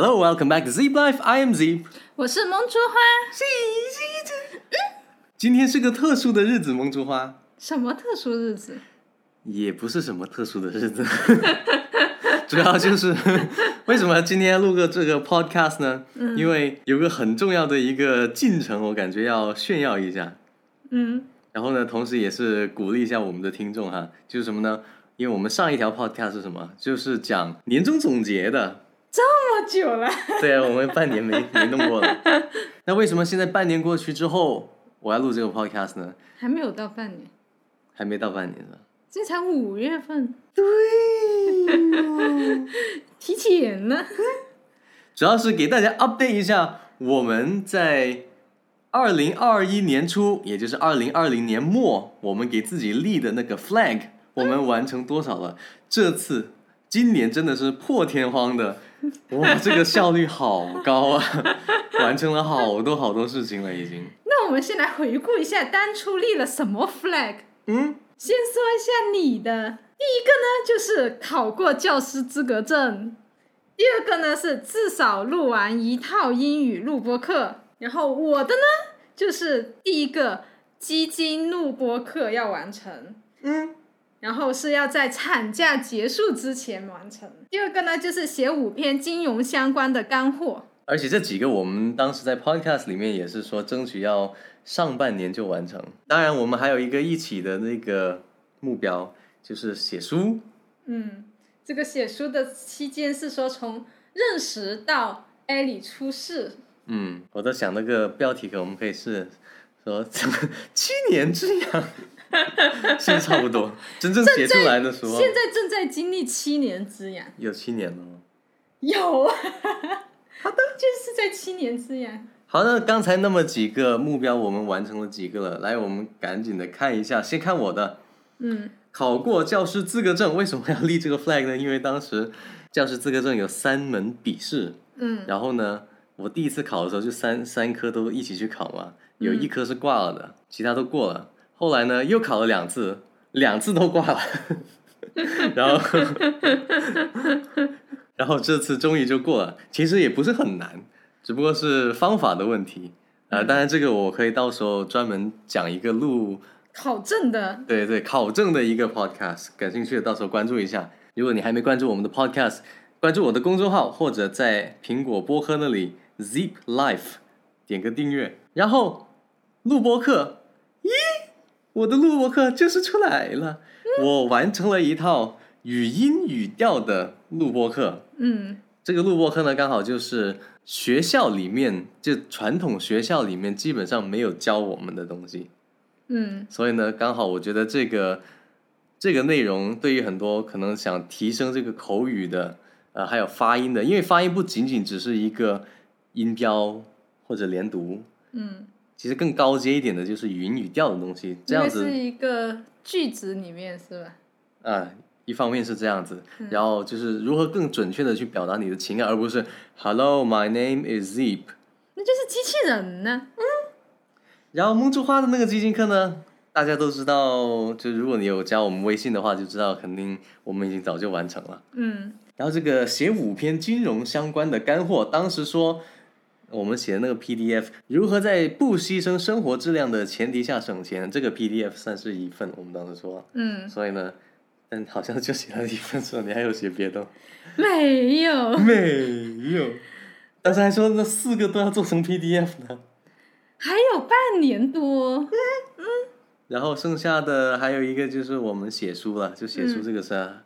[0.00, 1.20] Hello, welcome back to Zip Life.
[1.22, 1.84] I am Zip.
[2.14, 2.94] 我是萌珠花，
[5.36, 8.78] 今天是个特殊的日子，萌珠花，什么特殊日子？
[9.42, 11.04] 也不是什么特殊的日子，
[12.46, 13.12] 主要就是
[13.86, 16.04] 为什么今天要录个这个 podcast 呢？
[16.36, 20.36] 因为有个很重要的一个进程，我感觉要炫耀一下。
[20.90, 24.82] 嗯，然后呢，同时也是鼓励一下我们的听众哈，就是什么呢？
[25.16, 26.70] 因为我们上一条 podcast 是什么？
[26.78, 28.84] 就是讲年终总结的。
[29.10, 30.08] 这么久了，
[30.40, 32.22] 对啊，我们半年没没弄过了。
[32.86, 36.14] 那为什么现在半年过去之后，我要录这个 podcast 呢？
[36.38, 37.26] 还没有到半年，
[37.94, 38.78] 还没到半年呢。
[39.10, 40.64] 这才五月份，对，
[43.18, 44.04] 提前呢。
[45.14, 48.24] 主要是给大家 update 一下，我们在
[48.90, 54.02] 二零二一年初，也就是二零二零年末，我们给自己立的那个 flag，
[54.34, 55.56] 我们完成多少了？
[55.88, 56.52] 这次
[56.88, 58.78] 今年真的是破天荒的，
[59.38, 61.24] 哇，这个效率好高啊！
[62.00, 64.06] 完成了好多好多事情了，已经。
[64.24, 67.36] 那我们先来回顾一下当初立了什么 flag。
[67.66, 73.14] 嗯，先说一下你的，第一个呢就是考过教师资格证，
[73.76, 78.62] 第二个呢是至少录完一套英语录播课，然后我的呢
[79.14, 80.44] 就是第一个
[80.78, 83.74] 基金录播课要完成，嗯，
[84.20, 87.30] 然后是要在产假结束之前完成。
[87.50, 95.82] 第二个呢就是写五篇金融相关的干货，而且这几个我们当时在 podcast 里面也是说，争取要上半年就完成。
[96.06, 98.22] 当然，我们还有一个一起的那个
[98.60, 100.40] 目标，就是写书。
[100.86, 101.24] 嗯，
[101.64, 106.56] 这个写书的期间是说从认识到艾里出世。
[106.86, 109.28] 嗯，我在想那个标题，可我们可以是
[109.84, 110.02] 说
[110.74, 111.84] 七年之痒，
[112.98, 113.72] 是不是差不多？
[113.98, 118.20] 真正写出来的时候，现在正在经历七年之痒，有七年了吗？
[118.80, 119.34] 有啊，
[120.42, 122.26] 好的，就是在七年之痒。
[122.46, 125.58] 好的，刚才那么几个目标，我们完成了几个了？
[125.58, 127.98] 来，我们赶紧的看一下，先看我的。
[128.38, 131.56] 嗯，考过教师资格证，为什么要立这个 flag 呢？
[131.56, 132.30] 因为当时
[132.70, 135.82] 教师资格证有三门笔试，嗯，然后呢，
[136.16, 141.30] 我第一次考的时候就三三科都一起去考嘛，有一科是挂了的，其他都过了。
[141.58, 143.02] 后来呢，又考了两次，
[143.32, 144.18] 两次都挂了，
[145.54, 145.90] 然后
[148.16, 149.58] 然后这次终于就过了。
[149.70, 150.82] 其实也不是很难，
[151.22, 152.92] 只不过是方法的问题。
[153.28, 156.40] 呃，当然这个我可以到时候专门讲一个录。
[156.72, 160.90] 考证的，对对，考证的一个 podcast，感兴趣的到时候关注一下。
[161.16, 162.58] 如果你还没关注我们的 podcast，
[163.00, 167.16] 关注我的公众号或者在苹果播客那里 Zip Life
[167.66, 168.38] 点个订阅。
[168.54, 169.08] 然后
[169.64, 170.37] 录播课，咦，
[171.78, 173.60] 我的录播课就是出来了，
[174.02, 178.02] 我完成了一套语音语调的录播课。
[178.16, 185.50] 嗯这个录播课呢，刚好就是学校里面就传统学校里面基本上没有教我们的东西。
[186.08, 188.22] 嗯所以呢，刚好我觉得这个
[188.98, 192.56] 这个内容对于很多可能想提升这个口语的，
[192.92, 195.64] 呃，还有发音的，因为发音不仅仅只是一个
[196.14, 196.82] 音标
[197.28, 198.02] 或者连读，
[198.32, 198.66] 嗯，
[198.98, 201.38] 其实更高阶一点的就是语音语调的东西。
[201.46, 204.12] 这样子是一个句子里面是吧？
[204.70, 204.90] 啊、
[205.24, 211.42] 一方面是这样子，嗯然后就是如何更准确的去表达你的情感，而不是 Hello, my name is Zip。
[211.94, 213.22] 那就是机器人呢。
[213.36, 213.42] 嗯
[214.50, 216.22] 然后梦之花的那个基金课呢，
[216.52, 221.62] 大家都知道，就如果你有加我们微信的话，就知道肯定我们已经早就完成了。
[221.72, 225.82] 嗯然后这个写五篇金融相关的干货，当时说
[226.50, 234.14] 我们写的那个 PDF 如何在不牺牲生活质量的前提下省钱，这个 PDF 算是一份，我们当时说，嗯，所以呢，
[234.68, 237.06] 但好像就写了一份，说你还有写别的？
[237.56, 239.66] 没有，没有，
[240.42, 242.78] 当时还说那四个都要做成 PDF 呢。
[243.56, 245.18] 还有半年多。
[245.18, 245.28] 嗯
[246.48, 250.44] 然后剩下的还有一个就是我们写书了，就写书这个事儿，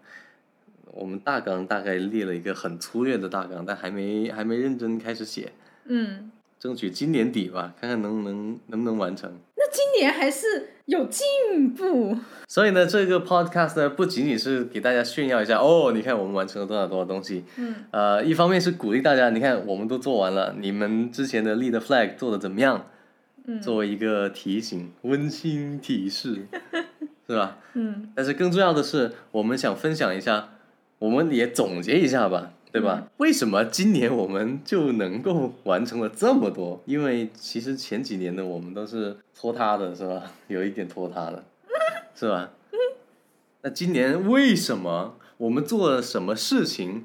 [0.86, 5.52] 我们大纲大概列了一个很粗略的大纲，但还没还没认真开始写，
[5.86, 9.30] 嗯，争取今年底吧，看看能不能能不能完成。
[9.56, 12.16] 那今年还是有进步。
[12.48, 22.86] 所以呢，这个 podcast 呢，不仅仅是给大家炫耀一下，哦，你看我们完成了多少多少东西，嗯呃，一方面是鼓励大家，你看我们都做完了，你们之前的立的 flag 做的怎么样？
[23.44, 26.46] 嗯作为一个提醒，温馨提示，
[27.26, 27.58] 是吧？
[27.74, 30.50] 嗯但是更重要的是，我们想分享一下，
[31.00, 33.06] 我们也总结一下吧，对吧？
[33.18, 36.82] 为什么今年我们就能够完成了这么多？
[36.86, 40.32] 因为其实前几年的我们都是拖沓的，是吧？
[40.48, 41.44] 有一点拖沓的，
[42.16, 42.50] 是吧？
[43.62, 47.04] 那今年为什么我们做了什么事情，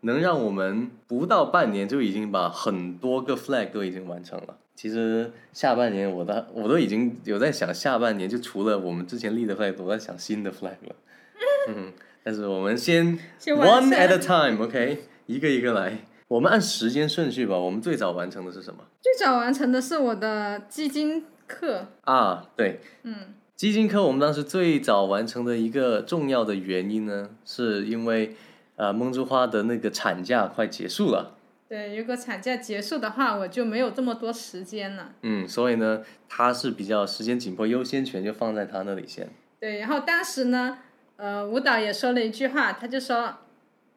[0.00, 4.56] 能让我们不到半年就已经把很多个 flag 都已经完成了。
[4.74, 10.96] 其实下半年我的我都已经有在想下半年，就除了我们之前立的 flag，我在想新的 flag 了。
[11.68, 11.92] 嗯，
[12.24, 15.98] 但是我们先先 one at a time，OK，、一个一个来。
[16.26, 17.56] 我们按时间顺序吧。
[17.56, 18.80] 我们最早完成的是什么？
[19.02, 28.34] 最早完成的是我的基金课，啊，对，嗯，基金课我们当时最早完成的一个重要的原因呢，是因为
[28.76, 31.36] 呃梦之花的那个产假快结束了，
[31.68, 35.12] 对，如果产假结束的话，我就没有这么多时间了。
[35.22, 39.28] 嗯，所以呢，他是比较时间紧迫，优先权就放在他那里先。
[39.60, 40.78] 对，然后当时呢，
[41.16, 43.36] 呃，舞蹈也说了一句话，他就说，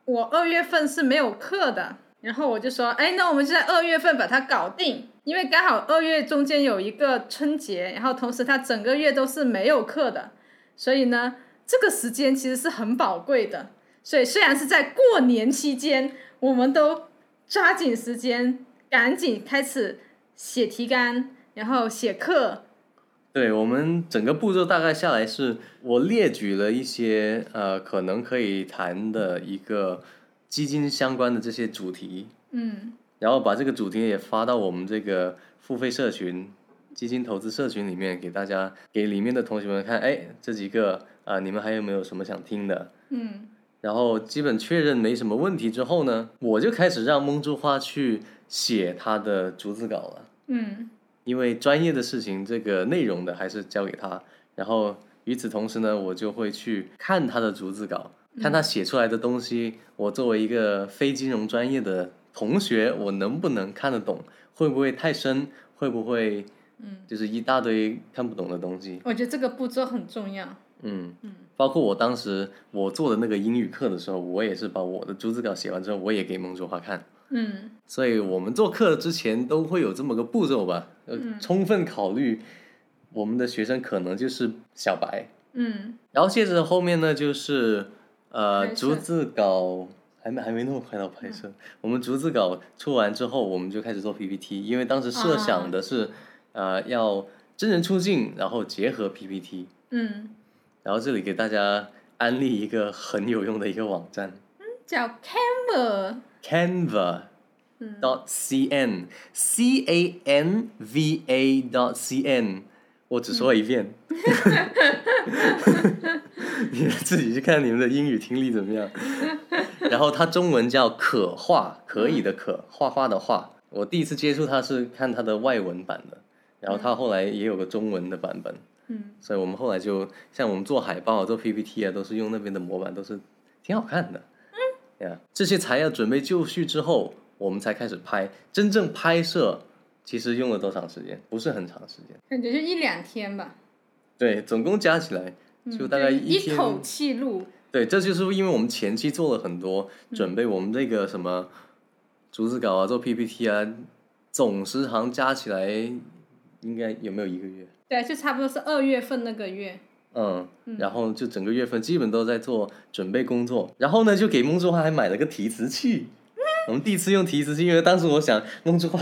[0.05, 10.31] 我二月份是没有课的，然后我就说，哎，那我们就在二月份把它搞定，因为刚好二月中间有一个春节，然后同时它整个月都是没有课的，
[10.75, 11.35] 所以呢，
[11.65, 13.69] 这个时间其实是很宝贵的。
[14.03, 17.07] 所以虽然是在过年期间，我们都
[17.47, 19.99] 抓紧时间，赶紧开始
[20.35, 22.63] 写提纲，然后写课，
[23.37, 30.01] 对我们整个步骤大概下来是，我列举了一些呃可能可以谈的一个
[30.49, 36.51] 基金相关的这些主题，嗯然后把这个主题也发到我们这个付费社群、
[36.95, 42.91] 基金投资社群里面，给大家给里面的同学们看，哎，这几个啊、你们还有没有什么想听的？
[43.09, 43.47] 嗯
[43.81, 50.25] 然后基本确认没什么问题之后呢，我就开始让梦珠花去写他的逐字稿了。
[50.47, 50.89] 嗯
[51.27, 54.23] 因为专业的事情，这个内容的还是交给他。
[54.55, 54.95] 然后
[55.25, 64.23] 与此同时呢，我就会去看他的逐字稿，看他写出来的东西，我作为一个非金融专业的同学，我能不能看得懂？
[64.55, 65.47] 会不会太深？
[65.75, 66.45] 会不会
[66.79, 69.01] 嗯，就是一大堆看不懂的东西？
[69.03, 70.47] 我觉得这个步骤很重要。
[70.83, 77.03] 嗯嗯，包括我当时我做的那个英语课的时候，我也是把我的逐字稿写完之后，我也给孟卓华看。
[77.29, 82.39] 嗯所以我们做课之前都会有这么个步骤吧，呃，充分考虑
[83.13, 85.97] 我们的学生可能就是小白，嗯。
[86.11, 87.87] 然后接着后面呢就是
[88.29, 89.87] 呃逐字稿
[90.21, 91.51] 还没还没那么快到拍摄，
[91.81, 96.09] 我们逐字稿出完之后，我们就开始做 PPT，因为当时设想的是、
[96.51, 97.25] 呃要
[97.55, 100.29] 真人出镜，然后结合 PPT，嗯，
[100.83, 104.33] 然后这里给大家安利一个很有用的一个网站。
[104.85, 106.17] 叫 Canva。
[106.41, 107.21] Canva。
[108.01, 112.63] Dot cn c a n v a dot c n，
[113.07, 113.93] 我只说一遍，
[116.71, 118.89] 你们自己去看你们的英语听力怎么样。
[119.89, 123.51] 然后它中文叫可画，可以的可，画画的画。
[123.69, 126.17] 我第一次接触它是看它的外文版的，
[126.59, 128.55] 然后它后来也有个中文的版本，
[128.87, 129.11] 嗯。
[129.21, 133.19] 所以我们后来就像我们做海报、做 PPT 啊，都是用那边的模板，都是
[133.63, 134.21] 挺好看的。
[134.99, 138.29] 嗯，呀，这些材料准备就绪之后，我们才开始拍。
[138.51, 139.61] 真正拍摄
[140.03, 141.21] 其实用了多长时间？
[141.29, 142.17] 不是很长时间。
[142.29, 143.55] 感觉就一两天吧，
[144.17, 145.33] 对，总共加起来
[145.77, 146.55] 就大概嗯一天。
[146.55, 147.43] 口气录。
[147.71, 151.49] 对，这就是因为我们前期做了很多准备，我们那个什么
[152.31, 153.67] 逐字稿啊、做 PPT 啊，
[154.31, 155.69] 总时长加起来
[156.61, 157.67] 应该有没有一个月？
[157.89, 159.79] 对，就差不多是二月份那个月。
[160.13, 160.47] 嗯，
[160.79, 166.07] 然后就整个月份基本都在做准备工作，然后呢，就给梦之花还买了个提词器。
[166.67, 168.99] 我们第一次用提词器，因为当时我想梦之花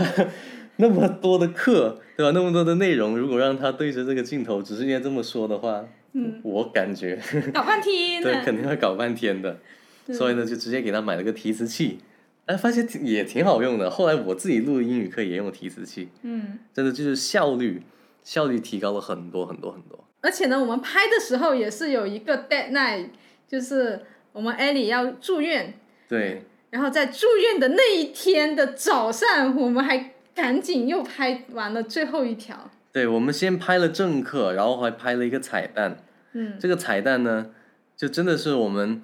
[0.76, 2.32] 那么多的课，对吧？
[2.32, 7.18] 那么多的内容，如果让他对着这个镜头只是因为这么说的话，嗯，我感觉
[7.52, 8.34] 搞半天 对。
[8.44, 9.58] 肯定会搞半天的。
[10.12, 11.98] 所以呢，就直接给他买了个提词器，
[12.44, 13.90] 哎，发现挺也挺好用的。
[13.90, 17.82] 后来我自己录英语课也用提词器，嗯，真的就是效率
[18.22, 20.04] 效率提高了很多很多很多。
[20.20, 23.08] 而且呢，我们拍的时候也是有一个 deadline，
[23.48, 25.74] 就是我们艾莉要住院，
[26.08, 26.42] 对，
[26.76, 32.70] 然后在住院的那一天的早上，我们还赶紧又拍完了最后一条。
[32.92, 35.96] 对，我们先拍了正课，然后还拍了一个彩蛋。
[36.34, 37.46] 嗯这个彩蛋呢，
[37.96, 39.00] 就真的是我们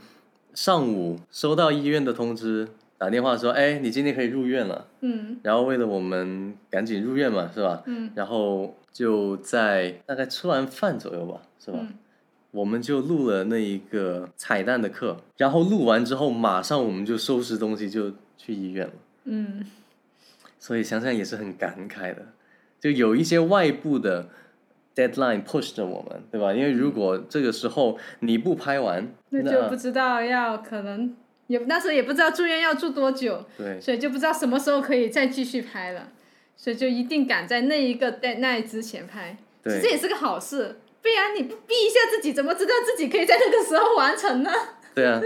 [0.53, 4.89] 上午收到医院的通知，打电话说，哎，你今天可以入院了。
[5.01, 7.83] 嗯然后为了我们赶紧入院嘛，是吧？
[7.87, 11.79] 嗯然后就在大概吃完饭左右吧，是吧？
[11.81, 11.95] 嗯
[12.53, 18.93] 我们就录了那一个彩蛋的课，然后录完之后，马上我们就收拾东西就去医院了。
[19.25, 19.67] 嗯，
[20.59, 22.27] 所以想想也是很感慨的，
[22.79, 24.29] 就有一些外部的
[24.95, 26.53] deadline push 着我们，对吧？
[26.53, 31.17] 因为如果这个时候你不拍完，那就不知道要可能
[31.47, 36.09] 也那时候也不知道住院要住多久，对所以就不知道什么时候可以再继续拍了，
[36.55, 44.51] 所以就一定赶在那一个 deadline 之前拍，其对实也是个好事，不然你不逼一下自己，怎么知道自己可以在那个时候完成呢？
[44.95, 45.21] 对啊，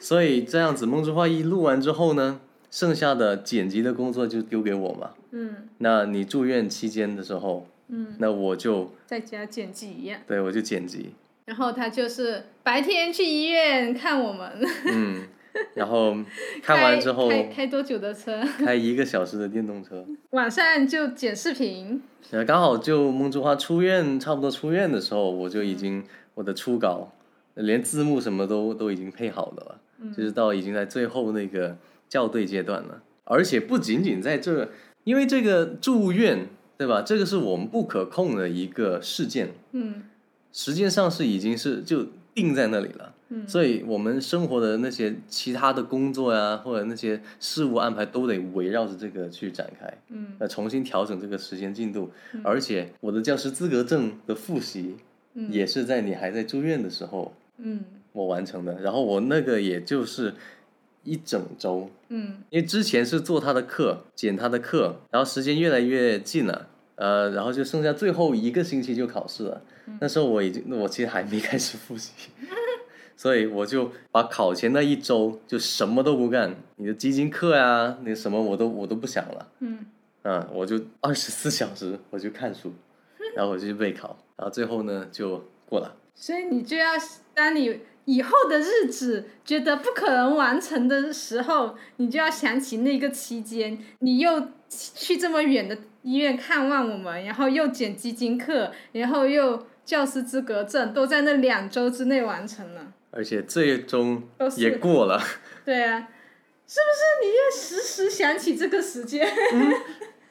[0.00, 2.40] 所以这样子，梦之花一录完之后呢，
[2.70, 5.12] 剩下的剪辑的工作就丢给我嘛。
[5.30, 10.20] 嗯那你住院期间的时候，嗯，那我就在家剪辑一样。
[10.26, 11.14] 对我就剪辑，
[11.46, 14.50] 然后他就是白天去医院看我们，
[14.86, 15.22] 嗯，
[15.74, 16.16] 然后
[16.62, 22.02] 看完之后开开开多久的车， 开一个小时的电动车，晚上就剪视频。
[22.30, 27.12] 呃，刚好就梦之花出院，差不多出院的时候，我就已经我的初稿，
[27.54, 29.80] 连字幕什么都都已经配好的了，
[30.16, 31.76] 就是到已经在最后那个
[32.08, 33.02] 校对阶段了。
[33.24, 34.68] 而且不仅仅在这，
[35.04, 37.00] 因为这个住院，对吧？
[37.00, 40.02] 这个是我们不可控的一个事件，嗯
[40.52, 43.13] 时间上是已经是就定在那里了。
[43.34, 43.48] 嗯。
[43.48, 49.92] 所以我们生活的那些其他的工作呀，或者那些事务安排，都得围绕着这个去展开。
[50.10, 50.28] 嗯。
[50.38, 52.10] 呃，重新调整这个时间进度，
[52.42, 54.96] 而且我的教师资格证的复习
[55.34, 55.52] 嗯。
[55.52, 57.84] 也是在你还在住院的时候嗯。
[58.12, 60.34] 我完成的，然后我那个也就是
[61.02, 62.36] 一整周，嗯。
[62.50, 69.62] 因为之前是做他的课，剪他的课，然后时间越来越近了，呃，然后就剩下最后一个星期就考试了，
[70.00, 72.12] 那时候我已经我其实还没开始复习。
[73.16, 79.86] 所以我就把考前那一周就什么都不干，你的基金课呀，那什么我都我都不想了，嗯
[80.22, 82.72] 嗯，我就二十四小时我就看书，
[83.36, 85.96] 然后我就去备考，然后最后呢就过了。
[86.14, 86.92] 所以你就要
[87.34, 102.92] 当你以后的日子觉得不可能完成的时候，你就要想起那个期间，你又去这么远的医院看望我们，然后又捡基金课，然后又教师资格证，都在那两周之内完成了。
[103.16, 104.22] 而且最终
[104.56, 105.22] 也过了，
[105.64, 106.00] 对啊，
[106.66, 107.22] 是不是？
[107.22, 109.24] 你要时时想起这个时间。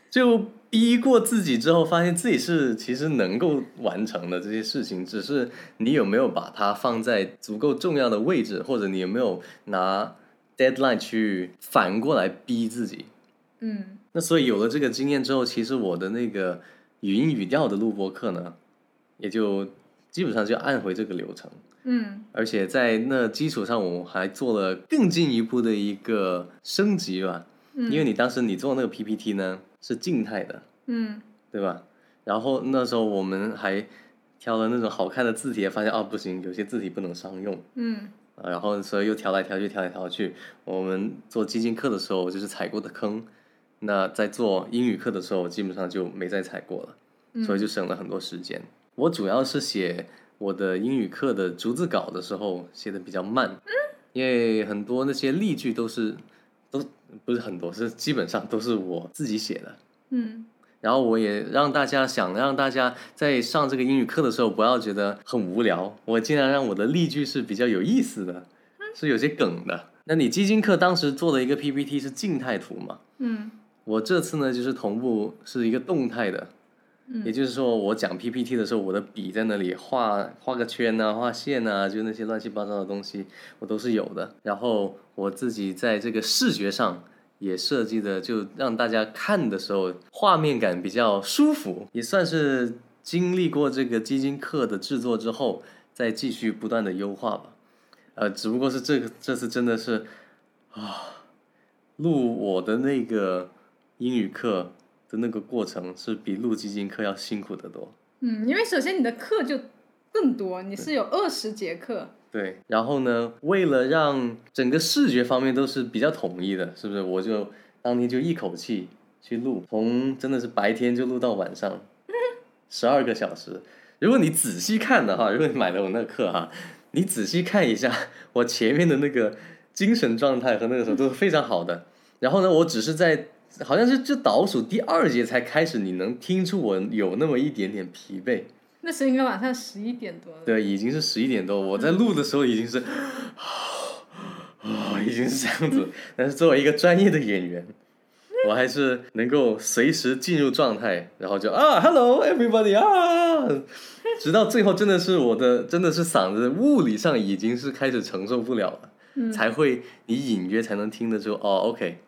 [0.10, 10.16] 就逼过自己之后，发现自己是其实能够完成的这些事情，只是你有没有把它放在足够重要的位置，或者你有没有拿
[10.58, 13.06] deadline 去反过来逼自己。
[13.60, 16.62] 嗯那所以有了这个经验之后，其实我的那个
[17.00, 18.54] 语音语调的录播课呢，
[19.18, 19.68] 也就
[20.14, 21.52] 基本上就按回这个流程。
[21.86, 27.46] 嗯而且在那基础上，我们还做了更进一步的一个升级吧。
[27.74, 31.84] 嗯因为你当时你做那个 PPT 呢是静态的，嗯对吧？
[32.24, 33.86] 然后那时候我们还
[34.40, 38.50] 挑了那种好看的字体，发现啊不行，有些字体不能商用嗯啊。
[38.50, 40.36] 然后所以又调来调去，调来调去。
[40.64, 43.26] 我们做基金课的时候就是踩过的坑，
[43.80, 46.96] 那在做英语课的时候基本上就没再踩过了。
[47.34, 48.62] 嗯，所以就省了很多时间。
[48.96, 50.08] 我主要是写
[50.38, 53.58] 我的英语课的逐字稿的时候写的比较慢，
[54.14, 56.16] 因为很多那些例句都是
[56.70, 56.84] 都
[57.26, 59.76] 不是很多，是基本上都是我自己写的。
[60.10, 60.46] 嗯
[60.82, 68.46] 然后我也让大家想让大家在上这个英语课的时候不要觉得很无聊，我尽量让我的例句是比较有意思的，
[68.94, 69.88] 是有些梗的。
[70.04, 73.00] 那你基金课当时做的一个 PPT 是静态图嘛？
[73.20, 73.50] 嗯
[73.86, 76.50] 我这次呢就是同步是一个动态的，
[77.24, 83.26] 也就是说我讲 PPT 的时候，我的笔在那里画画个圈呐、画线呐、就那些乱七八糟的东西
[83.60, 84.36] 我都是有的。
[84.44, 87.04] 然后我自己在这个视觉上
[87.40, 95.62] 也设计的，就让大家看的时候画面感比较舒服，也算是经历过这个基金课的制作之后，
[95.94, 97.54] 再继续不断的优化吧。
[98.16, 100.06] 呃，只不过是这个这次真的是
[100.72, 101.22] 啊，
[101.98, 103.52] 录我的那个
[103.98, 104.72] 英语课
[105.14, 107.94] 的那个过程是比录基金课要辛苦得多。
[108.22, 109.60] 嗯，因为首先你的课就
[110.12, 112.10] 更多，你是有二十节课。
[112.32, 117.04] 对，然后呢，为了让整个视觉方面都是比较统一的，是不是？
[117.04, 117.52] 我就
[117.84, 118.88] 当天就一口气
[119.22, 121.80] 去录，从真的是白天就录到晚上，
[122.72, 123.62] 十二个小时。
[124.00, 126.50] 如果你仔细看的话，如果你买了我那个课哈，
[126.92, 127.96] 你仔细看一下
[128.34, 129.38] 我前面的那个
[129.74, 131.86] 精神状态和那个时候都是非常好的。
[132.20, 133.28] 然后呢，我只是在
[133.62, 138.44] 好像是就倒数第二节才开始，你能听出我有那么一点点疲惫。
[138.82, 140.40] 那时候应该晚上十一点多了。
[140.46, 145.88] 对，已经是十一点多，我在录的时候已经是，啊、 已经是这样子。
[146.16, 147.66] 但是作为一个专业的演员，
[148.50, 153.48] 我还是能够随时进入状态，然后就啊，Hello everybody 啊，
[154.20, 162.00] 直到最后真的是我的真的是嗓子物理上已经是开始承受不了了，嗯才会你隐约才能听得出哦，OK，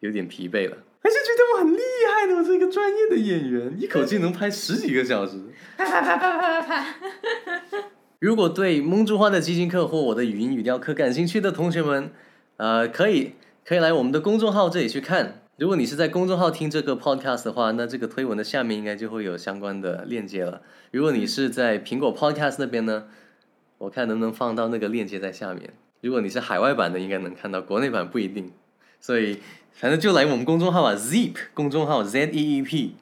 [0.00, 0.76] 有点疲惫了。
[1.00, 1.80] 还是觉得我很厉
[2.12, 5.38] 害的，我是一个专业的演员，一口气能拍十几个小时。
[5.76, 7.84] 啪啪啪啪啪啪啪。
[8.18, 12.10] 如果对蒙珠花的基金课或我的语音语调课感兴趣的同学们，
[12.56, 15.42] 呃，可以可以来我们的公众号这里去看。
[15.56, 20.62] 如果你是在公众号听这个 podcast 的话，那这个推文的下面应该就会有相关的链接了。
[20.90, 23.04] 如果你是在苹果 podcast 那边呢，
[23.78, 25.72] 我看能不能放到那个链接在下面。
[26.00, 28.52] 如果你是海外版的，应该能看到，国内版不一定。
[29.00, 29.38] 所以
[29.78, 32.96] 反正就来我们公众号啊，Zeep 公众号 Z E E P。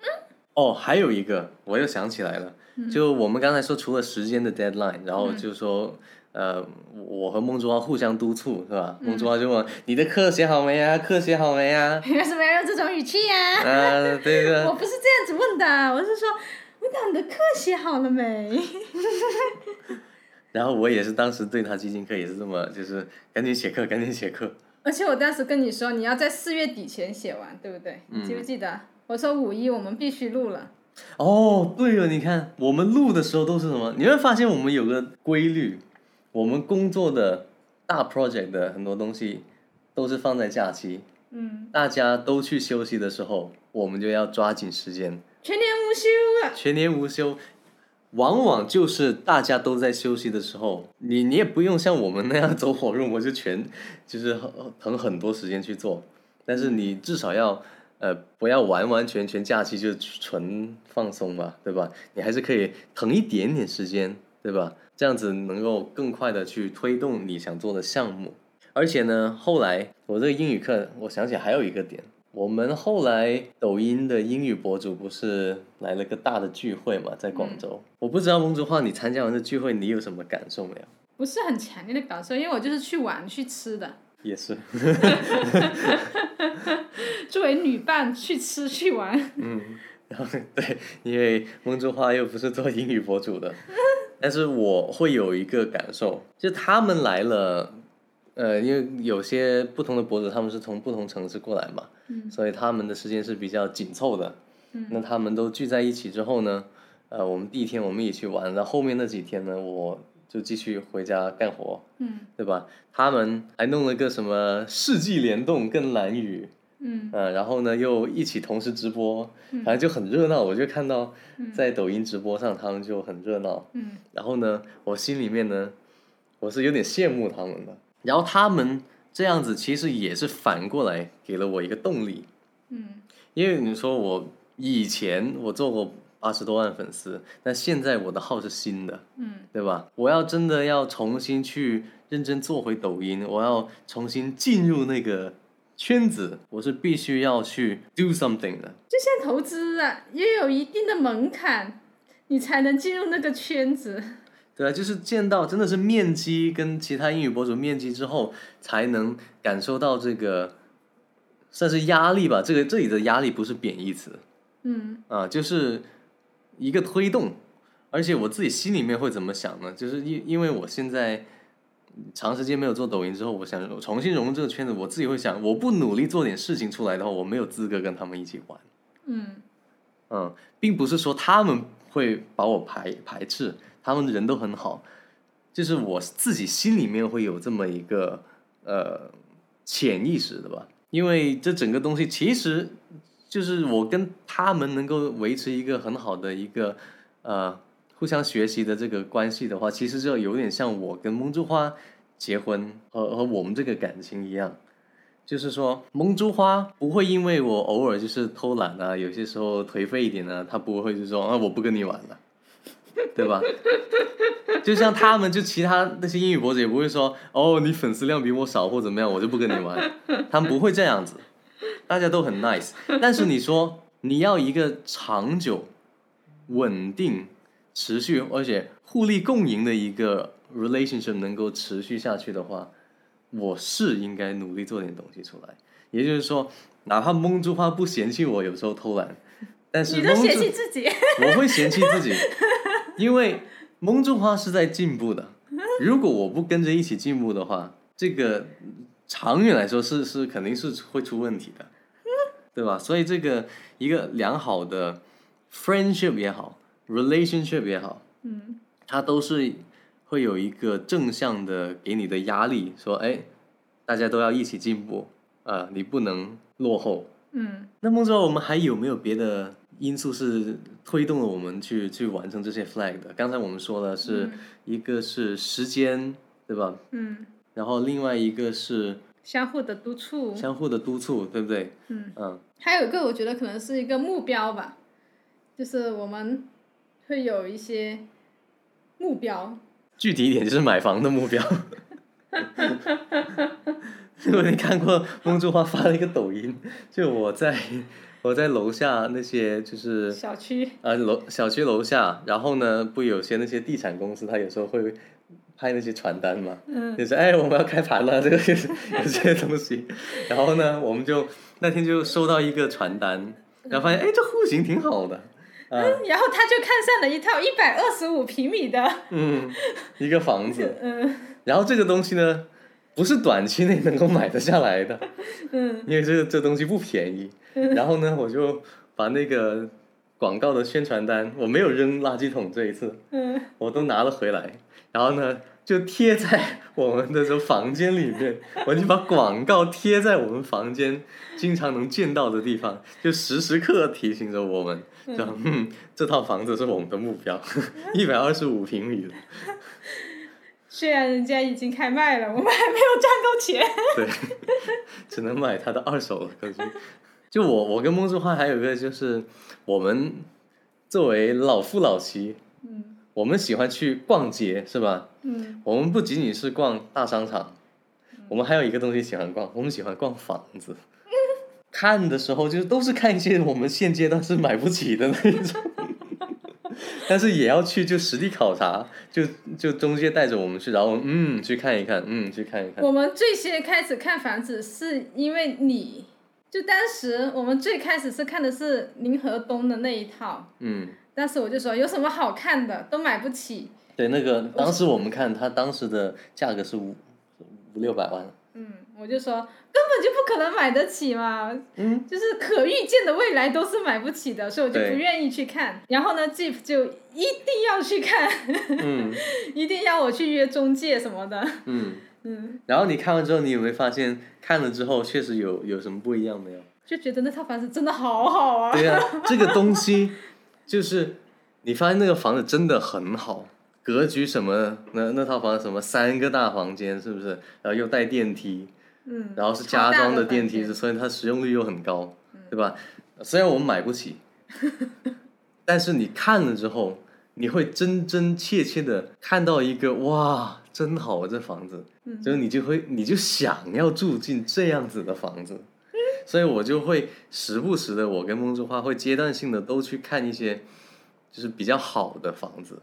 [0.00, 0.08] 嗯
[0.54, 2.54] 哦，还有一个，我又想起来了，
[2.90, 5.98] 就我们刚才说，除了时间的 deadline，然后就说，
[6.32, 8.96] 呃，我和孟竹花互相督促，是吧？
[9.02, 10.96] 孟竹花就问你的课写好没啊？
[10.96, 12.00] 课写好没啊？
[12.08, 14.74] 为什么要用这种语气呀、啊，对的 我。
[14.74, 16.26] 不是这样子问的，我是说，
[16.80, 18.58] 问到你的课写好了没？
[20.52, 24.54] 然后我也是当时对他基金课也是这么，就是赶紧写课，赶紧写课。
[24.86, 28.02] 而且我当时跟你说，你要在四月底前写完，对不对？
[28.08, 28.82] 嗯记不记得？
[29.08, 30.70] 我说五一我们必须录了。
[31.16, 33.94] 哦，对了，你看我们录的时候都是什么？
[33.98, 35.80] 你会发现我们有个规律，
[36.30, 37.46] 我们工作的
[37.84, 39.42] 大 project 的很多东西
[39.92, 41.00] 都是放在假期，
[41.32, 46.08] 嗯，大家都去休息的时候，我们就要抓紧时间，全年无休
[46.46, 46.54] 啊！
[46.54, 47.36] 全年无休。
[48.16, 53.64] 往往就是大家都在休息的时候，你你也不用像我们那样走火入魔，就全
[54.06, 56.02] 就是很很很多时间去做，
[56.44, 57.62] 但是你至少要
[57.98, 61.90] 呃不要完完全全假期就纯放松吧，对吧？
[62.14, 64.74] 你还是可以腾一点点时间，对吧？
[64.96, 68.32] 这样子能够更快的去推动你想做的项目。
[68.72, 72.02] 而且呢，后来我这个英语课，我想起还有一个点，
[72.36, 77.82] 我们后来抖音的英语博主不是来了个大的聚会嘛，在广州。
[77.98, 80.82] 我不知道翁竹花，你参加完这聚会，你有什么感受没有？
[81.16, 83.90] 不是很强烈的感受，因为我就是去玩去吃的。
[84.22, 84.54] 也是，
[87.30, 89.58] 作为女伴去吃去玩，嗯，
[90.08, 93.54] 然后对，因为翁竹花又不是做英语博主的，
[94.20, 97.72] 但是我会有一个感受，就他们来了，
[98.36, 104.34] 呃，因为有些不同的博主他们是从不同城市过来嘛，嗯所以他们的时间是比较紧凑的。
[104.72, 106.64] 嗯那他们都聚在一起之后呢，
[107.08, 112.66] 呃，我们第一天我们也去玩，然后后面那几天呢，我就继续回家干活，嗯对吧？
[112.92, 116.48] 他们还弄了个什么世纪联动跟蓝雨，
[116.80, 120.42] 嗯呃，然后呢又一起同时直播，嗯反正就很热闹。
[120.42, 125.70] 我就看到嗯在抖音直播上他们就很热闹，嗯然后呢，我心里面呢，
[126.40, 127.78] 我是有点羡慕他们的。
[128.06, 128.80] 然后他们
[129.12, 132.24] 这样子其实也是反过来给了我一个动力，
[132.70, 133.02] 嗯
[133.34, 139.88] 因为你说我以前我做过八十多万粉丝，但现在我的号是新的，嗯对吧？
[139.94, 145.34] 我要真的要重新去认真做回抖音，我要重新进入那个
[145.76, 148.74] 圈子，我是必须要去 do something 的。
[148.88, 151.80] 就像投资啊，也有一定的门槛，
[152.28, 154.02] 你才能进入那个圈子。
[154.56, 160.56] 对啊，就是见到真的是面基跟其他英语博主面基之后，才能感受到这个
[161.50, 162.42] 算是压力吧。
[162.42, 164.18] 这个这里的压力不是贬义词
[164.62, 165.82] 嗯啊，就是
[166.58, 167.34] 一个推动。
[167.90, 169.72] 而且我自己心里面会怎么想呢？
[169.72, 171.24] 就是因因为我现在
[172.12, 178.60] 长时间没有做抖音之后，我想重新融入这个圈子，我自己会想，我不努力做点事情出来的话，我没有资格跟他们一起玩。
[179.06, 179.26] 嗯
[180.10, 183.54] 嗯，并不是说他们会把我排排斥，
[183.86, 184.82] 他们的人都很好，
[185.52, 188.20] 就是我自己心里面会有这么一个
[188.64, 189.12] 呃
[189.64, 192.68] 潜意识的吧，因为这整个东西其实
[193.28, 196.76] 就是我跟他们能够维持一个很好的一个
[197.22, 197.56] 呃
[197.94, 201.72] 互相学习的这个关系的话，其实就有点像我跟蒙珠花
[202.18, 204.56] 结婚和和我们这个感情一样。
[205.24, 212.18] 就是说，蒙珠花不会因为我偶尔就是偷懒啊，有些时候颓废一点呢、他不会就说啊我不跟你玩了，
[213.14, 213.40] 对吧？
[214.64, 219.92] 就像他们就其他那些英语博主也不会说哦你粉丝量比我少或怎么样，我就不跟你玩，
[220.30, 221.14] 他们不会这样子，
[221.86, 222.70] 大家都很 nice。
[223.00, 225.66] 但是你说你要一个长久、
[226.48, 227.26] 稳定、
[227.74, 232.70] 持续而且互利共赢的一个 relationship 能够持续下去的话，
[233.30, 235.54] 我是应该努力做点东西出来。
[235.92, 236.50] 也就是说，
[236.84, 239.16] 哪怕蒙珠花不嫌弃我有时候偷懒，
[239.70, 240.88] 但是你都嫌弃自己。
[241.22, 242.12] 我会嫌弃自己，
[242.98, 243.42] 因为
[243.78, 245.30] 蒙中花是在进步的。
[245.80, 248.46] 如果我不跟着一起进步的话，这个
[249.06, 251.66] 长远来说是是肯定是会出问题的，
[252.54, 252.78] 对吧？
[252.78, 253.46] 所以这个
[253.78, 255.00] 一个良好的
[255.52, 259.52] friendship 也好，relationship 也好，嗯它都是
[260.06, 263.20] 会有一个正向的给你的压力，说哎，
[263.84, 265.08] 大家都要一起进步
[265.44, 267.06] 啊、你不能落后。
[267.32, 273.12] 嗯那孟州，我们还有没有别的因素是推动了我们去去完成这些 flag 的？
[273.16, 274.32] 刚才我们说了是嗯
[274.64, 276.14] 一个是时间，
[276.46, 276.74] 对吧？
[276.90, 280.34] 嗯，然后另外一个是相互的督促。
[280.34, 281.72] 相互的督促，对不对？
[281.88, 284.76] 嗯，嗯，还有一个我觉得可能是一个目标吧，
[285.58, 286.44] 就是我们
[287.06, 287.98] 会有一些
[288.98, 289.58] 目标。
[289.98, 291.42] 具体一点就是买房的目标。
[294.24, 296.58] 如果你看过梦珠花发了一个抖音，
[296.90, 297.58] 就我在
[298.26, 304.92] 我在楼下那些就是小区，呃楼小区楼下，然后呢，不有些那些地产公司，他有时候会
[305.56, 309.86] 拍那些传单嘛，嗯就是哎我们要开盘了，这个就 是有些东西，
[310.28, 311.28] 然后呢，我们就
[311.60, 313.32] 那天就收到一个传单，
[313.68, 315.22] 然后发现哎这户型挺好的，
[315.70, 319.48] 嗯然后他就看上了一套一百二十五平米的，嗯，
[319.98, 322.46] 一个房子， 嗯然后这个东西呢，
[322.96, 324.98] 不是短期内能够买得下来的，
[325.52, 327.30] 嗯因为这个这东西不便宜。
[327.74, 328.62] 然后呢，我就
[328.94, 329.68] 把那个
[330.18, 334.58] 广告的宣传单，我没有扔垃圾桶这一次，嗯，我都拿了回来，
[334.92, 341.02] 然后呢，就贴在我们的这房间里面，我就把广告贴在我们房间
[341.36, 347.40] 经常能见到的地方，就时时刻刻提醒着我们，说嗯，这套房子是我们的目标，
[347.94, 349.14] 一百二十五平米的。
[350.68, 353.66] 虽然人家已经开卖了，我们还没有赚够钱。
[353.96, 354.06] 对，
[355.08, 356.60] 只能买他的二手了，可惜。
[357.36, 359.22] 就我，我跟孟之花还有一个就是，
[359.66, 360.10] 我们
[360.88, 365.10] 作为老夫老妻，嗯我们喜欢去逛街，是吧？
[365.20, 367.54] 嗯我们不仅仅是逛大商场，
[368.30, 370.74] 我们还有一个东西喜欢逛，我们喜欢逛房子。
[371.70, 375.60] 看的时候就是都是看一些我们现阶段是买不起的那一种，
[377.06, 379.22] 但是也要去就实地考察，就
[379.58, 382.82] 就中介带着我们去，然后嗯去看一看，嗯去看一看。
[382.82, 386.06] 我们最先开始看房子是因为你，
[386.56, 396.96] 就当时我们最开始是看的是宁河东的那一套，嗯，当时我就说有什么好看的都买不起，对，那个当时我们看他当时的价格是五
[397.74, 405.82] 五六百万，嗯，我就说根本就不可能买得起嘛，嗯，就是可预见的未来都是买不起的，所以我就不愿意去看。
[405.88, 408.30] 然后呢，Jeep 就一定要去看，
[408.78, 409.12] 嗯。
[409.54, 411.96] 一定要我去约中介什么的，嗯。
[412.28, 416.60] 嗯，然后你看完之后，你有没有发现看了之后确实有有什么不一样没有？
[416.84, 418.72] 就觉得那套房子真的好好啊。
[418.72, 420.10] 对呀、 这个东西
[420.66, 421.16] 就是
[421.62, 423.46] 你发现那个房子真的很好，
[423.82, 427.28] 格局什么那那套房子什么三个大房间是不是？
[427.62, 428.66] 然后又带电梯，
[429.04, 432.14] 嗯，然后是加装的电梯，所以它使用率又很高，
[432.50, 432.74] 对吧？
[433.22, 434.16] 虽然我们买不起，
[435.64, 436.98] 但是你看了之后，
[437.34, 442.20] 你会真真切切的看到一个哇，真好啊，这房子，嗯。
[442.20, 445.58] 就是你就会你就想要住进这样子的房子，
[446.26, 450.60] 所以我就会时不时的，我跟梦之花会阶段性的都去看一些
[451.32, 452.82] 就是比较好的房子，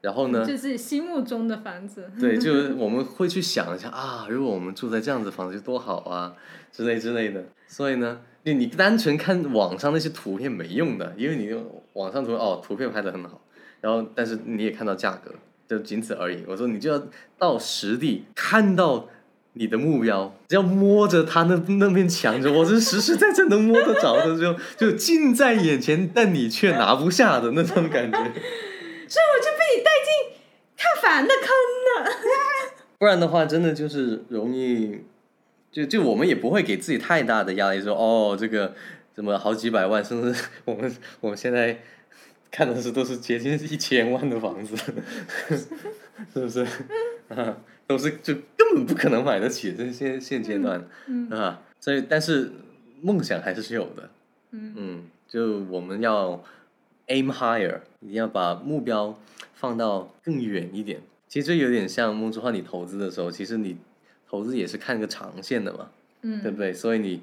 [0.00, 2.10] 然后呢，就自己心目中的房子。
[2.18, 6.34] 对， 就是我们会去想一下啊，如果我们住在这样子房子多好啊，
[6.72, 7.44] 之类之类的。
[7.68, 11.54] 所以呢，你你单纯看网上那些图片没用的，因为你
[11.92, 13.42] 网上图哦图片拍的很好，
[13.82, 15.34] 然后但是你也看到价格，
[15.70, 16.42] 就仅此而已。
[16.48, 17.00] 我说你就要
[17.38, 19.08] 到实地看到
[19.52, 28.18] 你的目标，只要摸着它那那面墙着，我是实实在在能摸得着的，就就近在眼前，但你却拿不下的那种感觉。
[29.06, 30.40] 所以我就被你带进
[30.76, 32.10] 看房的坑了。
[32.98, 35.04] 不然的话，真的就是容易，
[35.70, 38.74] 就就我们也不会给自己太大的压力，说哦，这个
[39.14, 41.80] 怎么好几百万，甚至我们我们现在
[42.50, 44.76] 看的是都是接近一千万的房子，
[46.32, 46.66] 是不是？
[47.28, 52.50] 啊，都是就根本不可能买得起，这现现阶段、嗯啊，所以但是
[53.00, 54.10] 梦想还是有的，
[54.50, 56.42] 嗯嗯，就我们要
[57.06, 59.16] aim higher，一定要把目标
[59.54, 61.00] 放到更远一点。
[61.28, 63.76] 其实这有点像梦之花，你投资的时候，其实你
[64.28, 65.90] 投资也是看个长线的嘛，
[66.22, 66.72] 嗯，对不对？
[66.72, 67.22] 所以你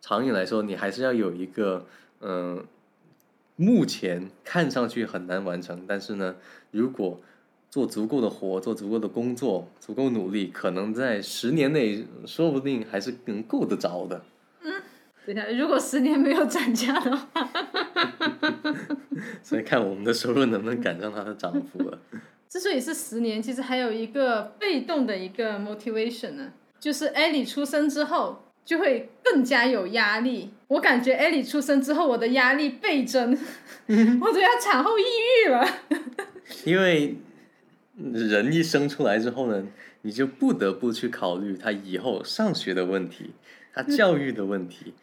[0.00, 1.84] 长远来说，你还是要有一个
[2.20, 2.64] 嗯、呃
[3.62, 6.34] 目前看上去很难完成，但是呢，
[6.72, 7.20] 如果
[7.70, 14.24] 做足够的活，做足够的工作，足够努力，可能在十年内，说不定还是能够得着的。
[14.62, 14.82] 嗯
[15.24, 17.48] 等一下，如果十年没有涨价的话，
[19.42, 21.98] 所以看我们的收入能不能赶上它的涨幅了。
[22.50, 30.52] 之所以是十年，其实还有一个被动的一个 motivation 呢，就是艾莉出生之后就会更加有压力。
[30.68, 33.38] 我感觉艾莉出生之后，我的压力倍增，
[34.20, 35.02] 我都要产后抑
[35.44, 35.66] 郁了。
[36.64, 37.16] 因为
[37.96, 39.66] 人一生出来之后呢，
[40.02, 43.32] 你就不得不去考虑他以后上学的问题，
[43.74, 44.94] 他教育的问题。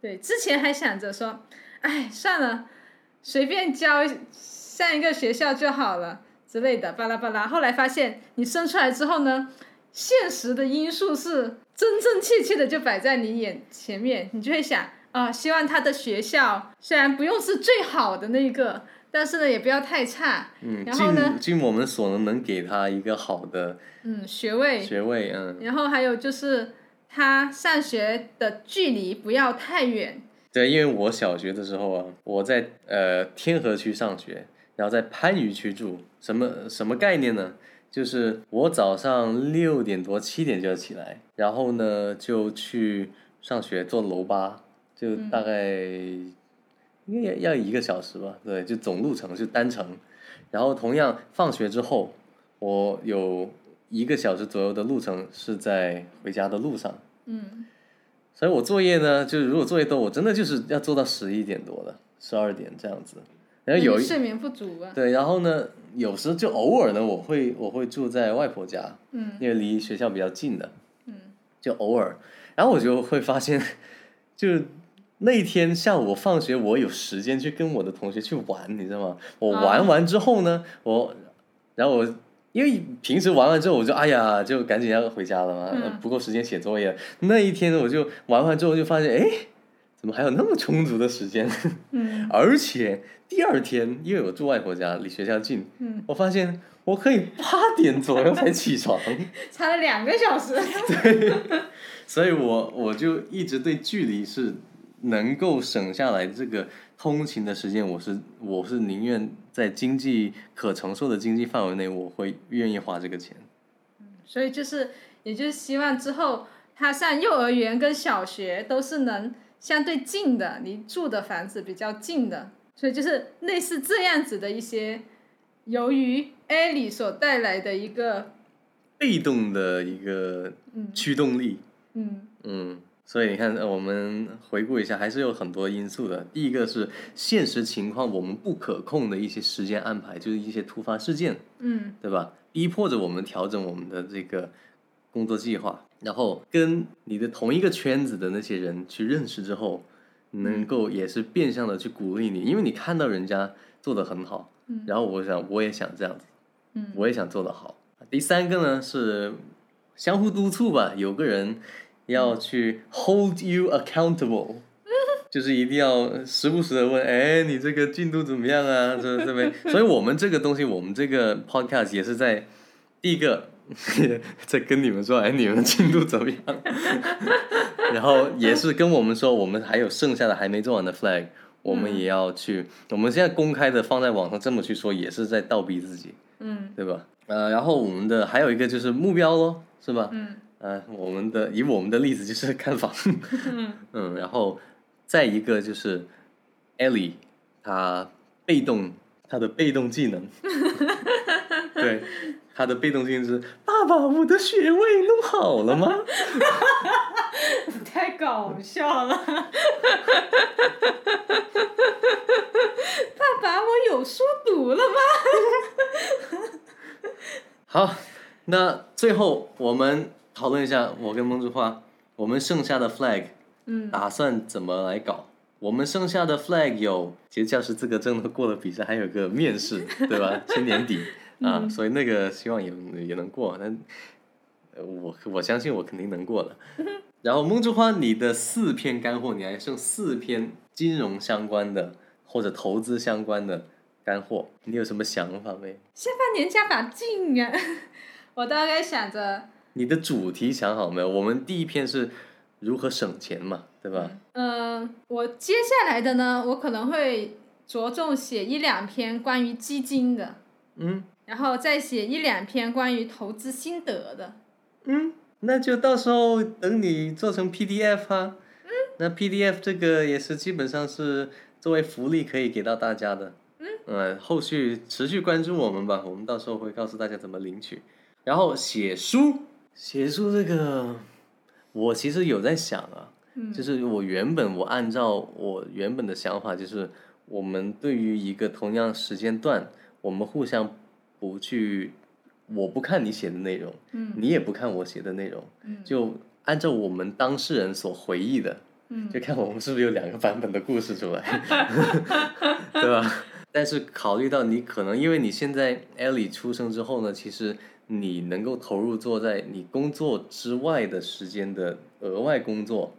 [0.00, 1.44] 对，之前还想着说，
[1.80, 2.66] 哎，算了，
[3.22, 7.46] 随便教上一个学校就好了之类的，巴拉巴拉。
[7.46, 9.48] 后来发现，你生出来之后呢，
[9.92, 21.36] 现实的因素是真真切切的就摆在你眼前面，你就会想啊、希望他的学校虽然不用是最好的那一个，但是呢也不要太差，嗯，然后呢？
[21.40, 26.72] 尽尽我们所能能给他一个好的嗯，学位，学位，嗯，然后还有就是
[27.08, 30.20] 他上学的距离不要太远，
[30.52, 37.54] 对，因为我小学的时候啊，我在呃天河区上学，然后在番禺区住，什么什么概念呢？
[37.90, 44.62] 就是我早上六点多七点就要起来，然后呢就去上学坐楼巴，
[44.94, 45.72] 就大概
[47.06, 49.96] 应该要一个小时吧，对，就总路程就单程，
[50.50, 52.12] 然后同样放学之后，
[52.58, 53.50] 我有
[53.88, 56.98] 一个小时左右的路程是在回家的路上。
[57.24, 57.66] 嗯
[58.34, 63.16] 所以我作业呢，就是如果作业多，我真的就是要做到十一点多了，十二点这样子。
[63.68, 70.72] 然后有睡眠不足啊，对，然后呢，有时就偶尔呢，我会我会住在外婆家，嗯因为离学校比较近的，
[71.06, 71.14] 嗯，
[71.60, 72.16] 就偶尔，
[72.54, 73.60] 然后我就会发现，
[74.36, 74.48] 就
[75.18, 79.16] 那一天下午我放学，我有时间去跟我的同学去玩，你知道吗？
[79.38, 81.14] 我啊玩完之后呢，我，
[81.74, 82.14] 然后我。
[82.52, 86.96] 因为平时玩完之后，我就哎呀，就赶紧要回家了嘛，不够时间写作业。
[87.20, 89.28] 那一天呢，我就玩完之后就发现，哎，
[89.94, 91.48] 怎么还有那么充足的时间？
[91.92, 92.28] 嗯。
[92.30, 99.00] 而且第二天，因为我住外婆家，离学校近，嗯，我发现我可以八点左右才起床，
[99.50, 100.54] 差了两个小时，
[101.02, 101.32] 对。
[102.06, 104.54] 所以我我就一直对距离是
[105.02, 106.66] 能够省下来这个
[106.96, 113.36] 通勤的时间，我是我是宁愿在经济可承受的经济范围内，我会愿意花这个钱。
[114.24, 114.90] 所以就是
[115.22, 125.00] 也就是希望之后他上幼儿园跟小学都是能相对近的，离住的房子比较近的，所以就是类似这样子的一些，
[125.64, 128.32] 由于艾莉所带来的一个
[128.96, 131.58] 被动的一个嗯驱动力，
[131.94, 136.24] 嗯嗯，所以你看，呃我们回顾一下，还是有很多因素的。
[136.32, 142.32] 第一个是现实情况我们不可控的一些时间安排，就是一些突发事件，嗯对吧？
[142.50, 144.50] 逼迫着我们调整我们的这个
[145.12, 149.84] 工作计划，然后跟你的同一个圈子的那些人去认识之后，
[150.30, 156.24] 能够也是变相的去鼓励你，因为你看到人家做的很好，嗯然后我想我也想这样子，
[156.74, 157.76] 嗯我也想做的好。
[158.10, 159.34] 第三个呢是
[159.96, 161.60] 相互督促吧，有个人
[162.06, 164.56] 要去 hold you accountable，
[165.30, 168.96] 就是一定要时不时的问，哎，你这个进度怎么样啊？
[168.96, 172.46] 这这边，所以我们这个东西，我们这个 podcast 也是在
[173.02, 173.50] 第一个
[174.46, 176.40] 在跟你们说，哎，你们进度怎么样？
[177.92, 181.26] 然后也是跟我们说，我们还有剩下的还没做完的 flag，
[181.62, 186.14] 我们也要去，我们现在公开的放在网上这么去说，也是在倒逼自己。
[186.40, 187.04] 嗯对吧？
[187.26, 190.08] 呃，然后我们的还有一个就是目标咯，是吧？
[190.12, 192.92] 嗯呃，我们的以我们的例子就是看房，
[193.46, 194.60] 嗯 嗯，然后
[195.06, 196.06] 再一个就是
[196.78, 197.12] Ellie，
[197.62, 198.10] 她
[198.44, 198.92] 被动，
[199.28, 200.26] 她的被动技能，
[201.74, 202.02] 对，
[202.58, 206.00] 她的被动性是爸爸，我的学位弄好了吗？
[207.86, 209.14] 太搞笑了。
[213.16, 214.96] 爸爸，我有书读了吗？
[217.66, 217.94] 好，
[218.46, 221.82] 那最后我们讨论一下，我跟梦之花，
[222.16, 223.26] 我们剩下的 flag
[223.66, 225.26] 嗯打算怎么来搞？
[225.60, 230.40] 我们剩下的 flag 有，其实教师资格证都过了比赛，还有个面试，对吧？
[230.48, 230.98] 今年底
[231.40, 232.72] 啊，所以那个希望也
[233.04, 233.56] 也能过。
[233.58, 233.78] 但
[234.76, 236.56] 呃我我相信我肯定能过的。
[237.22, 241.92] 然后梦之花，你的四篇干货，你还剩四篇金融相关的
[242.24, 243.66] 或者投资相关的
[244.04, 245.78] 干货，你有什么想法没？
[245.94, 247.52] 下半年加把劲啊！
[248.34, 251.08] 我大概想着，你的主题想好没有？
[251.08, 252.10] 我们第一篇是
[252.60, 254.10] 如何省钱嘛，对吧？
[254.34, 260.36] 嗯、我接下来的呢，我可能会着重写一两篇关于基金的，
[260.76, 264.32] 嗯然后再写一两篇关于投资心得的。
[264.84, 268.36] 嗯，那就到时候等你做成 PDF 啊。
[268.64, 271.28] 嗯，那 PDF 这个也是基本上是
[271.60, 273.34] 作为福利可以给到大家的。
[273.58, 277.82] 嗯，呃，后续持续关注我们吧，我们到时候会告诉大家怎么领取。
[278.24, 279.34] 然后写书，
[279.74, 280.96] 写书这个，
[281.72, 286.90] 我其实有在想啊，嗯就是我原本我按照我原本的想法，就是
[287.26, 289.68] 我们对于一个同样时间段，
[290.00, 290.74] 我们互相
[291.18, 291.92] 不去，
[292.46, 298.56] 我不看你写的内容，嗯你也不看我写的内容，嗯就按照我们当事人所回忆的，
[298.88, 301.22] 嗯就看我们是不是有两个版本的故事出来，
[302.72, 303.24] 对吧？
[303.50, 312.94] 但是考虑到你可能因为你现在 Ellie 出生之后呢，其实你能够投入做在你工作之外的时间的额外工作，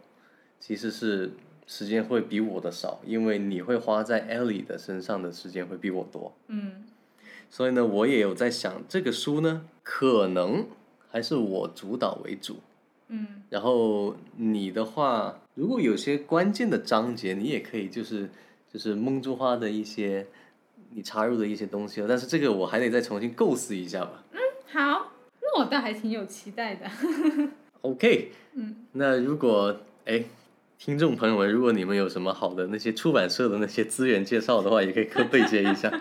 [0.58, 1.30] 其实是
[1.66, 6.34] 时间会比我的少，因为你会花在 Ellie 的身上的时间会比我多。
[6.48, 6.84] 嗯
[7.50, 10.66] 所以呢，我也有在想，这个书呢，可能
[11.10, 12.60] 还是我主导为主。
[13.08, 18.30] 嗯然后你的话，如果有些关键的章节，你也可以就是
[18.72, 20.28] 就是梦珠花的一些
[20.94, 22.06] 你插入的一些东西了。
[22.08, 24.24] 但是这个我还得再重新构思一下吧。
[24.32, 24.38] 嗯
[24.72, 25.10] 好，
[25.42, 26.88] 那我倒还挺有期待的。
[27.82, 30.22] OK，嗯，那如果哎，
[30.82, 35.92] 听众朋友们，如果你们有什么好的那些出版社的那些资源介绍的话，也可以跟对接一下。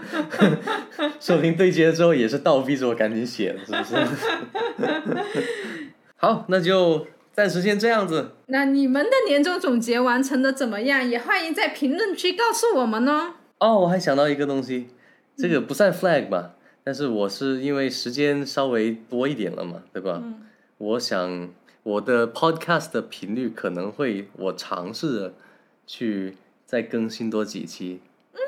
[1.20, 4.08] 说不定对接之后也是倒逼着我赶紧写的，是不是？
[6.16, 8.32] 好，那就暂时先这样子。
[8.46, 11.06] 那你们的年终总结完成的怎么样？
[11.06, 13.34] 也欢迎在评论区告诉我们哦。
[13.58, 14.88] 哦，我还想到一个东西，
[15.36, 16.54] 这个不算 flag 吧，
[16.86, 20.22] 但是我是因为时间稍微多一点了嘛，对吧？
[20.24, 20.46] 嗯
[20.78, 21.50] 我想
[21.90, 25.34] 我的 podcast 的频率可能会，我尝试着
[25.88, 28.00] 去再更新多几期，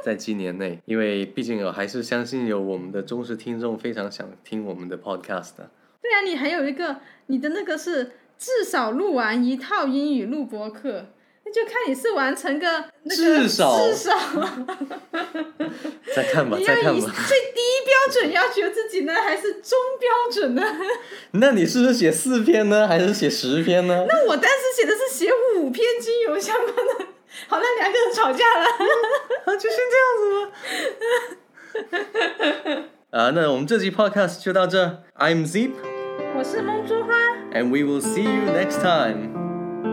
[0.04, 5.54] 在今年内，因为毕竟我还是相信有我们的忠实听众非常想听我们的 podcast。
[6.04, 11.08] 对啊，你还有一个，你的那个是至少录完一套英语录播课，
[11.54, 12.66] 那就看你是完成个
[13.04, 14.16] 那个至少至少，
[16.16, 17.12] 再看吧，再看吧。
[17.28, 20.64] 最低标准要求自己呢，还是中标准呢？
[21.34, 24.06] 那你是写四篇呢，还是写十篇呢？
[24.08, 27.06] 那我当时写的是写五篇精油相关的，
[27.48, 28.66] 好，那两个人吵架了。
[29.46, 30.26] 啊， 就先这样子
[32.80, 32.84] 吗？
[33.12, 35.04] 啊，那我们这期 podcast 就到这。
[35.18, 35.72] I'm Zip。
[36.38, 37.14] 我是梦珠花。
[37.54, 39.51] and we will see you next time.